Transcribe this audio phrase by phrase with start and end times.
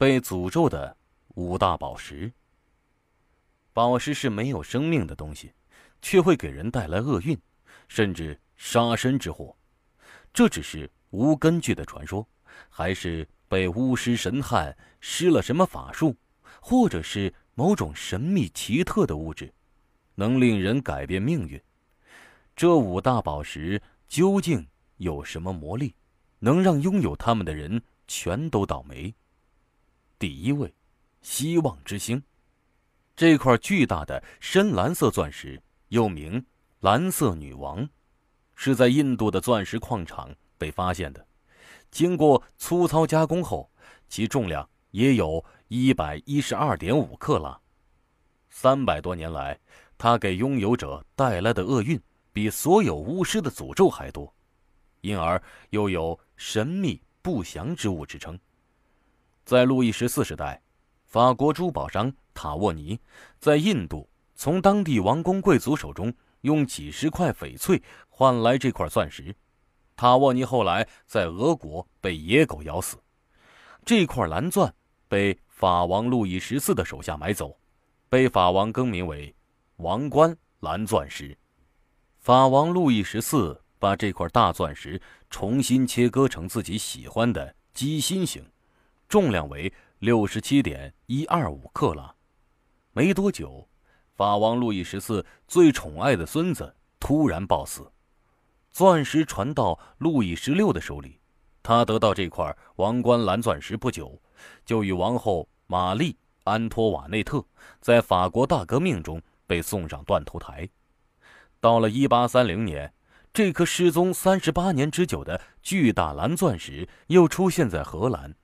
[0.00, 0.96] 被诅咒的
[1.34, 2.32] 五大宝石。
[3.74, 5.52] 宝石是没有生命的东西，
[6.00, 7.38] 却会给人带来厄运，
[7.86, 9.54] 甚至杀身之祸。
[10.32, 12.26] 这只是无根据的传说，
[12.70, 16.16] 还是被巫师神汉施了什么法术，
[16.62, 19.52] 或者是某种神秘奇特的物质，
[20.14, 21.60] 能令人改变命运？
[22.56, 25.94] 这五大宝石究竟有什么魔力，
[26.38, 29.14] 能让拥有它们的人全都倒霉？
[30.20, 30.70] 第一位，
[31.22, 32.22] 希望之星。
[33.16, 36.44] 这块巨大的深蓝色钻石，又名
[36.80, 37.88] “蓝色女王”，
[38.54, 41.26] 是在印度的钻石矿场被发现的。
[41.90, 43.70] 经过粗糙加工后，
[44.10, 47.58] 其重量也有一百一十二点五克拉。
[48.50, 49.58] 三百多年来，
[49.96, 51.98] 它给拥有者带来的厄运
[52.30, 54.30] 比所有巫师的诅咒还多，
[55.00, 58.38] 因而又有“神秘不祥之物”之称。
[59.50, 60.62] 在路易十四时代，
[61.06, 62.14] 法国珠宝商。
[62.32, 62.96] 塔沃尼
[63.40, 69.34] 在印度从当地王公贵族手中用几十块翡翠换来这块钻石。
[69.96, 72.96] 塔沃尼后来在俄国被野狗咬死，
[73.84, 74.72] 这块蓝钻
[75.08, 77.58] 被法王路易十四的手下买走，
[78.08, 79.34] 被法王更名为
[79.78, 81.36] “王冠蓝钻石”。
[82.22, 88.48] 法王路易十四把这块大钻石重新切割成自己喜欢的鸡心形，
[89.10, 92.14] 重量为六十七点一二五克拉。
[92.92, 93.68] 没多久，
[94.14, 97.90] 法王路易十四最宠爱的孙子突然暴死，
[98.70, 101.18] 钻石传到路易十六的手里。
[101.60, 104.22] 他得到这块王冠蓝钻石不久，
[104.64, 106.12] 就与王后玛丽·
[106.44, 107.44] 安托瓦内特
[107.80, 110.68] 在法国大革命中被送上断头台。
[111.60, 112.94] 到了1830年，
[113.32, 118.36] 这颗失踪三十八年之久的巨大蓝钻石又出现在荷兰，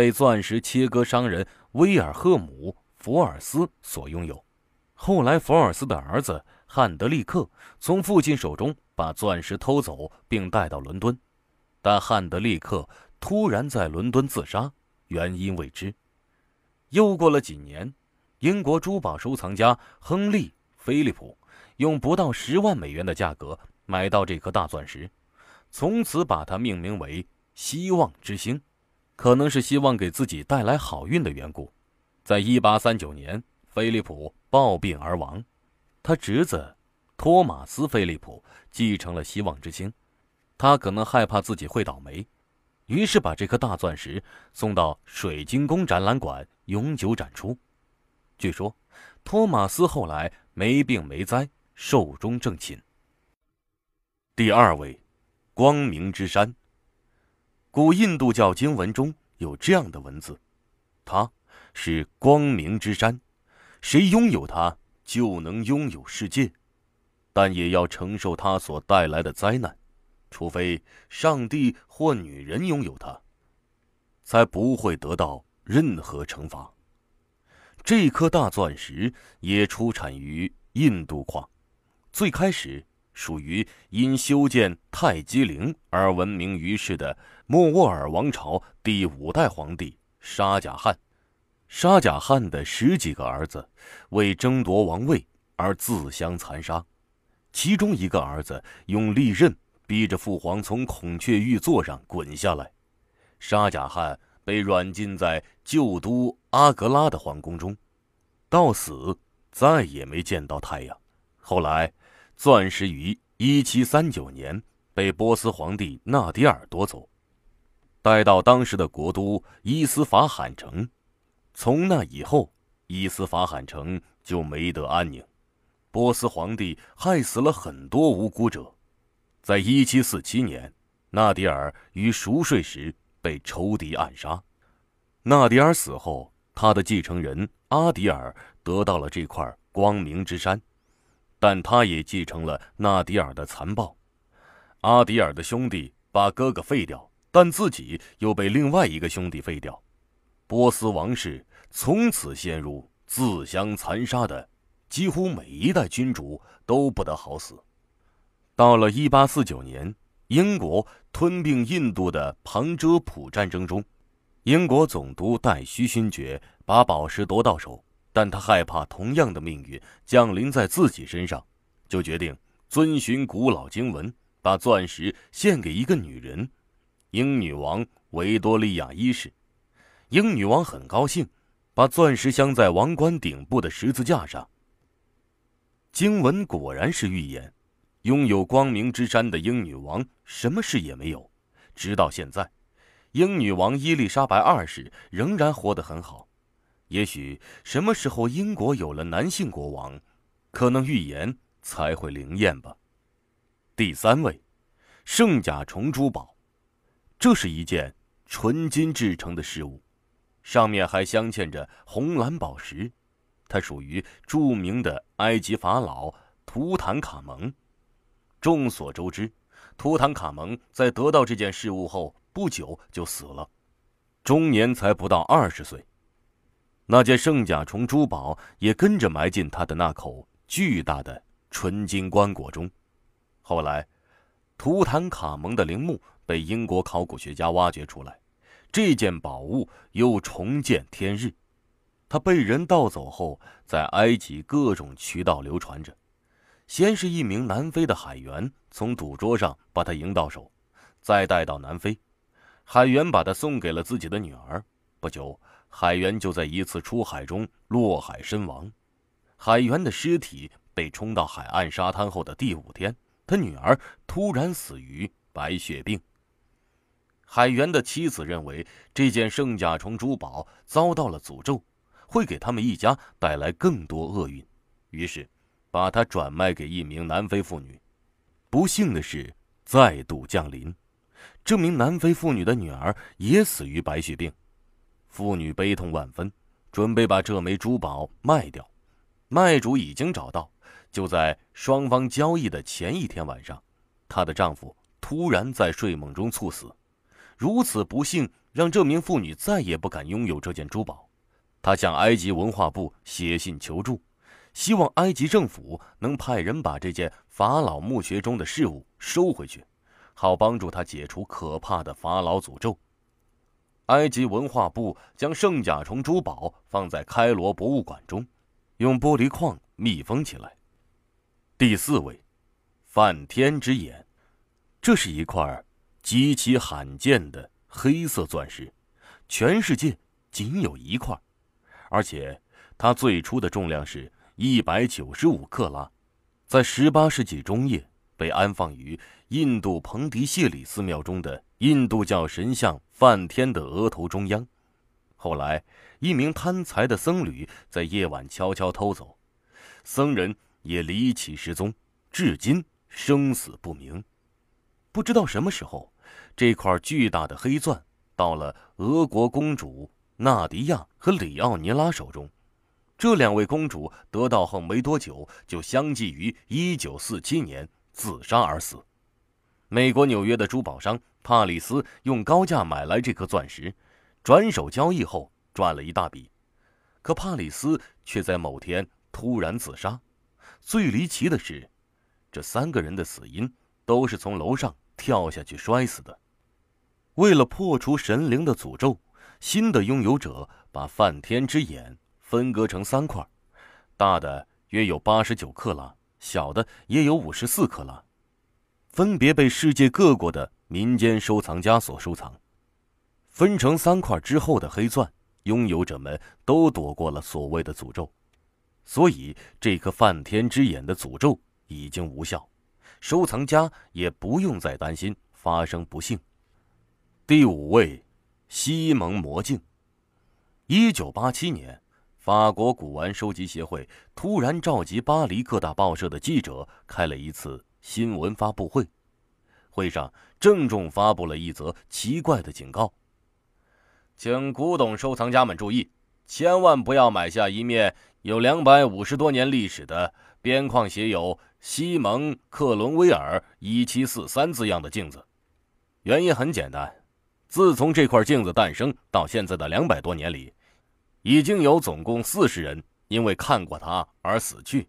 [0.00, 2.74] 被钻石切割商人威尔赫姆。
[2.96, 4.42] 福尔斯所拥有。
[4.94, 7.46] 后来，福尔斯的儿子汉德利克
[7.78, 11.18] 从父亲手中把钻石偷走，并带到伦敦，
[11.82, 12.88] 但汉德利克
[13.20, 14.72] 突然在伦敦自杀，
[15.08, 15.94] 原因未知。
[16.88, 17.92] 又过了几年，
[18.38, 20.48] 英国珠宝收藏家亨利·
[20.78, 21.36] 菲利普
[21.76, 25.10] 用不到十万美元的价格买到这颗大钻石，
[25.70, 28.58] 从此把它命名为“希望之星”，
[29.20, 31.70] 可能是希望给自己带来好运的缘故。
[32.24, 35.44] 在一八三九年，菲利普暴病而亡，
[36.02, 36.74] 他侄子
[37.18, 39.92] 托马斯·菲利普继承了希望之星。
[40.56, 42.26] 他可能害怕自己会倒霉，
[42.86, 47.54] 于是把这颗大钻石送到水晶宫展览馆永久展出。
[48.38, 48.74] 据说，
[49.22, 52.82] 托马斯后来没病没灾，寿终正寝。
[54.34, 54.98] 第二位，
[55.52, 56.54] 光明之山。
[57.70, 60.38] 古印度教经文中有这样的文字，
[61.04, 61.30] 他。
[61.72, 63.20] 是光明之山，
[63.80, 66.52] 谁拥有它就能拥有世界，
[67.32, 69.78] 但也要承受它所带来的灾难，
[70.32, 73.20] 除非上帝或女人拥有它，
[74.24, 76.72] 才不会得到任何惩罚。
[77.84, 81.48] 这颗大钻石也出产于印度矿，
[82.12, 82.84] 最开始
[83.20, 87.14] 属于因修建泰姬陵而闻名于世的
[87.44, 90.98] 莫卧儿王朝第五代皇帝沙贾汗。
[91.68, 93.68] 沙贾汗的十几个儿子
[94.08, 95.26] 为争夺王位
[95.56, 96.82] 而自相残杀，
[97.52, 99.54] 其中一个儿子用利刃
[99.86, 102.72] 逼着父皇从孔雀玉座上滚下来，
[103.38, 107.76] 沙贾汗被软禁在旧都阿格拉的皇宫中，
[108.48, 109.18] 到死
[109.52, 110.96] 再也没见到太阳。
[111.36, 111.92] 后来，
[112.42, 114.62] 钻石于一七三九年
[114.94, 117.06] 被波斯皇帝纳迪尔夺走，
[118.00, 120.88] 带到当时的国都伊斯法罕城。
[121.52, 122.50] 从那以后，
[122.86, 125.22] 伊斯法罕城就没得安宁。
[125.90, 128.74] 波斯皇帝害死了很多无辜者。
[129.42, 130.72] 在一七四七年，
[131.10, 134.42] 纳迪尔于熟睡时被仇敌暗杀。
[135.24, 140.58] 纳迪尔死后，他的继承人阿迪尔得到了这块光明之山，
[141.40, 143.96] 但他也继承了纳迪尔的残暴。
[144.82, 149.82] 阿迪尔的兄弟把哥哥废掉，但自己又被另外一个兄弟废掉。
[150.46, 151.44] 波斯王室。
[151.72, 154.48] 从此陷入自相残杀的，
[154.88, 157.56] 几乎每一代君主都不得好死。
[158.56, 159.94] 到了一八四九年，
[160.26, 163.84] 英国吞并印度的旁遮普战争中，
[164.42, 171.44] 英国总督戴须勋爵把宝石夺到手，但他害怕同样的命运降临在自己身上，
[171.88, 172.36] 就决定
[172.68, 174.12] 遵循古老经文，
[174.42, 176.50] 把钻石献给一个女人——
[177.12, 179.32] 英女王维多利亚一世。
[180.08, 181.28] 英女王很高兴，
[181.74, 184.48] 把钻石镶在王冠顶部的十字架上。
[185.92, 187.52] 经文果然是预言，
[188.02, 191.30] 拥有光明之山的英女王什么事也没有，
[191.74, 192.50] 直到现在，
[193.12, 196.28] 英女王伊丽莎白二世仍然活得很好。
[196.90, 200.00] 也许什么时候英国有了男性国王，
[200.50, 202.76] 可能预言才会灵验吧。
[203.76, 204.42] 第三位，
[205.04, 206.36] 圣甲虫珠宝，
[207.16, 207.94] 这是一件
[208.26, 209.80] 纯金制成的饰物，
[210.42, 212.90] 上面还镶嵌着红蓝宝石。
[213.46, 216.12] 它属于著名的埃及法老
[216.44, 217.52] 图坦卡蒙。
[218.40, 219.32] 众所周知，
[219.76, 223.48] 图坦卡蒙在得到这件事物后不久就死了，
[224.24, 225.86] 终年才不到二十岁。
[226.92, 232.68] 那件圣甲虫珠宝也跟着埋进他的那口巨大的纯金棺椁中。
[233.42, 233.86] 后来，
[234.58, 238.18] 图坦卡蒙的陵墓被英国考古学家挖掘出来，
[238.72, 241.32] 这件宝物又重见天日。
[242.08, 245.96] 他被人盗走后，在埃及各种渠道流传着。
[246.66, 250.50] 先是一名南非的海员从赌桌上把他赢到手，
[251.00, 251.96] 再带到南非，
[252.64, 254.64] 海员把他送给了自己的女儿。
[254.98, 255.40] 不久，
[255.70, 258.70] 海员就在一次出海中落海身亡。
[259.36, 262.94] 海员的尸体被冲到海岸沙滩后的第五天，
[263.26, 265.98] 他女儿突然死于白血病。
[267.24, 271.64] 海员的妻子认为这件圣甲虫珠宝遭到了诅咒。
[272.12, 274.44] 会给他们一家带来更多厄运，
[274.88, 275.30] 于是
[275.70, 277.80] 把它转卖给一名南非妇女。
[278.50, 279.32] 不幸的是
[279.64, 280.74] 再度降临，
[281.44, 284.32] 这名南非妇女的女儿也死于白血病。
[285.10, 286.32] 妇女悲痛万分，
[286.72, 288.66] 准备把这枚珠宝卖掉。
[289.28, 290.50] 卖主已经找到，
[290.90, 293.60] 就在双方交易的前一天晚上，
[294.08, 296.72] 她的丈夫突然在睡梦中猝死。
[297.36, 301.08] 如此不幸，让这名妇女再也不敢拥有这件珠宝。
[301.60, 304.00] 她向埃及文化部写信求助，
[304.54, 309.64] 希望埃及政府能派人把这件法老墓穴中的饰物收回去，
[310.14, 312.78] 好帮助她解除可怕的法老诅咒。
[313.90, 318.24] 埃及文化部将圣甲虫珠宝放在开罗博物馆中，
[318.76, 320.56] 用玻璃框密封起来。
[321.58, 322.22] 第四位，
[322.86, 324.06] 梵天之眼，
[324.80, 325.64] 这是一块
[326.02, 328.72] 极其罕见的黑色钻石，
[329.28, 329.98] 全世界
[330.30, 331.20] 仅有一块。
[331.90, 332.40] 而且，
[332.78, 335.90] 它最初的重量是一百九十五克拉，
[336.46, 337.84] 在十八世纪中叶
[338.16, 338.98] 被安放于
[339.30, 344.46] 印度彭迪谢里寺庙中的印度教神像梵天的额头中央。
[345.14, 345.62] 后来，
[345.98, 349.18] 一名贪财的僧侣在夜晚悄悄偷走，
[349.84, 351.74] 僧人也离奇失踪，
[352.10, 354.02] 至今生死不明。
[354.90, 355.92] 不知道什么时候，
[356.34, 357.84] 这块巨大的黑钻
[358.16, 359.90] 到了俄国公主。
[360.16, 362.28] 纳迪亚和里奥尼拉手中，
[362.96, 368.82] 这两位公主得到后没多久就相继于1947年自杀而死。
[369.72, 373.72] 美国纽约的珠宝商帕里斯用高价买来这颗钻石，
[374.22, 376.28] 转手交易后赚了一大笔。
[377.02, 379.98] 可帕里斯却在某天突然自杀。
[380.60, 381.70] 最离奇的是，
[382.32, 383.50] 这三个人的死因
[383.84, 386.18] 都是从楼上跳下去摔死的。
[387.14, 389.00] 为了破除神灵的诅咒。
[389.38, 393.26] 新的拥有者把梵天之眼分割成三块，
[393.96, 398.04] 大的约有八十九克拉，小的也有五十四克拉，
[398.92, 402.34] 分别被世界各国的民间收藏家所收藏。
[403.28, 405.10] 分成三块之后的黑钻，
[405.44, 408.10] 拥有者们都躲过了所谓的诅咒，
[408.84, 412.48] 所以这颗梵天之眼的诅咒已经无效，
[413.00, 416.18] 收藏家也不用再担心发生不幸。
[417.26, 418.04] 第五位。
[418.52, 419.60] 西蒙魔镜。
[420.66, 421.80] 一九八七年，
[422.18, 428.86] 法国古玩收集协会突然召集巴黎各大报社的记者开了一次新闻发布会，
[429.70, 432.92] 会上郑重发布了一则奇怪的警告：
[434.16, 435.90] 请古董收藏家们注意，
[436.26, 445.24] 千万不要买下一面有两百五十多年历史的、边框写有“西蒙·克伦威尔一七四三”字样的镜子。
[446.02, 446.94] 原因很简单。
[447.48, 450.54] 自从这块镜子诞生到现在的两百多年里，
[451.22, 454.88] 已经有总共四十人因为看过它而死去。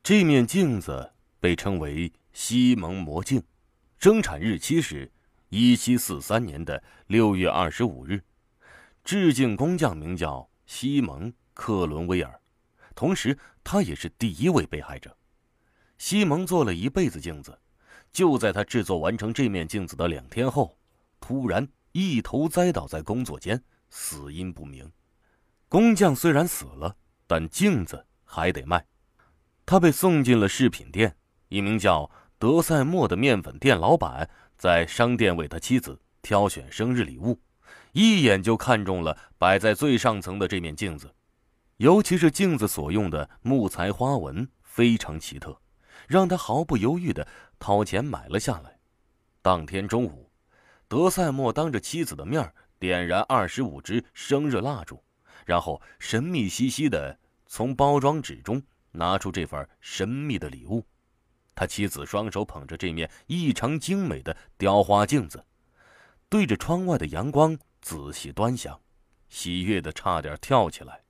[0.00, 3.42] 这面镜子被称为西蒙魔镜，
[3.98, 5.10] 生产日期是
[5.48, 8.22] 一七四三年的六月二十五日。
[9.02, 12.40] 致敬工匠名叫西蒙·克伦威尔，
[12.94, 15.16] 同时他也是第一位被害者。
[15.98, 17.58] 西蒙做了一辈子镜子，
[18.12, 20.78] 就在他制作完成这面镜子的两天后，
[21.18, 21.66] 突然。
[21.92, 24.88] 一头栽倒在工作间，死因不明。
[25.68, 28.86] 工匠虽然死了，但镜子还得卖。
[29.66, 31.16] 他被送进了饰品店。
[31.50, 37.40] 一名叫德赛莫的面粉店老板在商店为他妻子挑选生日礼物，
[37.92, 41.12] 一眼就看中了摆在最上层的这面镜子，
[41.78, 45.60] 尤其是镜子所用的木材花纹非常奇特，
[46.06, 47.26] 让他毫不犹豫地
[47.58, 48.78] 掏钱买了下来。
[49.42, 50.30] 当天中午，
[50.86, 55.02] 德赛莫当着妻子的面点燃二十五支生日蜡烛，
[55.44, 60.86] 然后神秘兮兮地从包装纸中拿出这份神秘的礼物。
[61.60, 65.44] 他妻子双手捧着这面异常精美的雕花镜子，
[66.30, 68.80] 对着窗外的阳光仔细端详，
[69.28, 71.02] 喜悦的差点跳起来。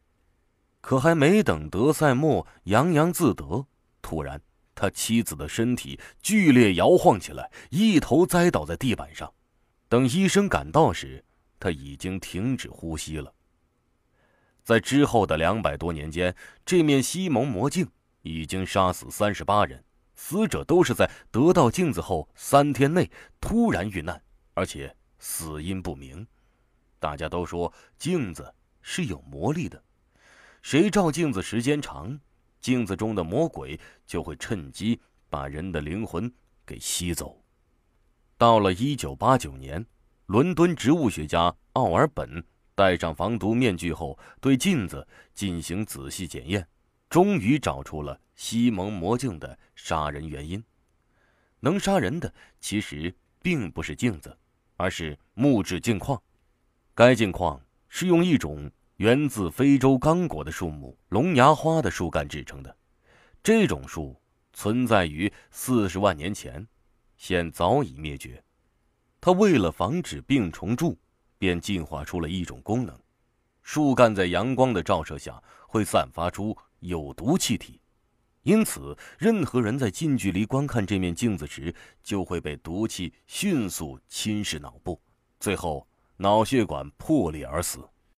[0.80, 3.64] 可还没等德赛莫洋洋自得，
[4.02, 4.42] 突然
[4.74, 9.32] 他妻子的身体剧烈摇晃起来，一头栽倒在地板上。
[9.88, 11.24] 等医生赶到时，
[11.60, 13.32] 他已经停止呼吸了。
[14.64, 16.34] 在之后的两百多年间，
[16.66, 17.86] 这面西蒙魔镜
[18.22, 19.84] 已经杀死三十八人。
[20.22, 23.10] 死者都是在得到镜子后三天内
[23.40, 24.22] 突然遇难，
[24.52, 26.24] 而且死因不明。
[26.98, 29.82] 大家都说镜子是有魔力的，
[30.60, 32.20] 谁照镜子时间长，
[32.60, 35.00] 镜子中的魔鬼就会趁机
[35.30, 36.30] 把人的灵魂
[36.66, 37.42] 给吸走。
[38.36, 39.84] 到了一九八九年，
[40.26, 46.68] 伦敦植物学家奥尔本戴上防毒面具后，对镜子进行仔细检验，
[47.10, 48.18] 终于找出了。
[48.36, 50.64] 西蒙魔镜的杀人原因，
[51.58, 54.34] 能杀人的其实并不是镜子，
[54.78, 56.18] 而是木质镜框。
[56.94, 62.74] 该镜框是用一种源自非洲刚果的树木龙牙花的树干制成的。
[63.42, 64.18] 这种树
[64.54, 66.66] 存在于四十万年前，
[67.18, 68.42] 现早已灭绝。
[69.20, 70.98] 它为了防止病虫蛀，
[71.36, 72.98] 便进化出了一种功能：
[73.62, 77.80] 树干在阳光的照射下会散发出有毒气体。
[78.42, 85.00] 因此，任何人在近距离观看这面镜子时，就会被毒气迅速侵蚀脑部，
[85.38, 87.86] 最后脑血管破裂而死。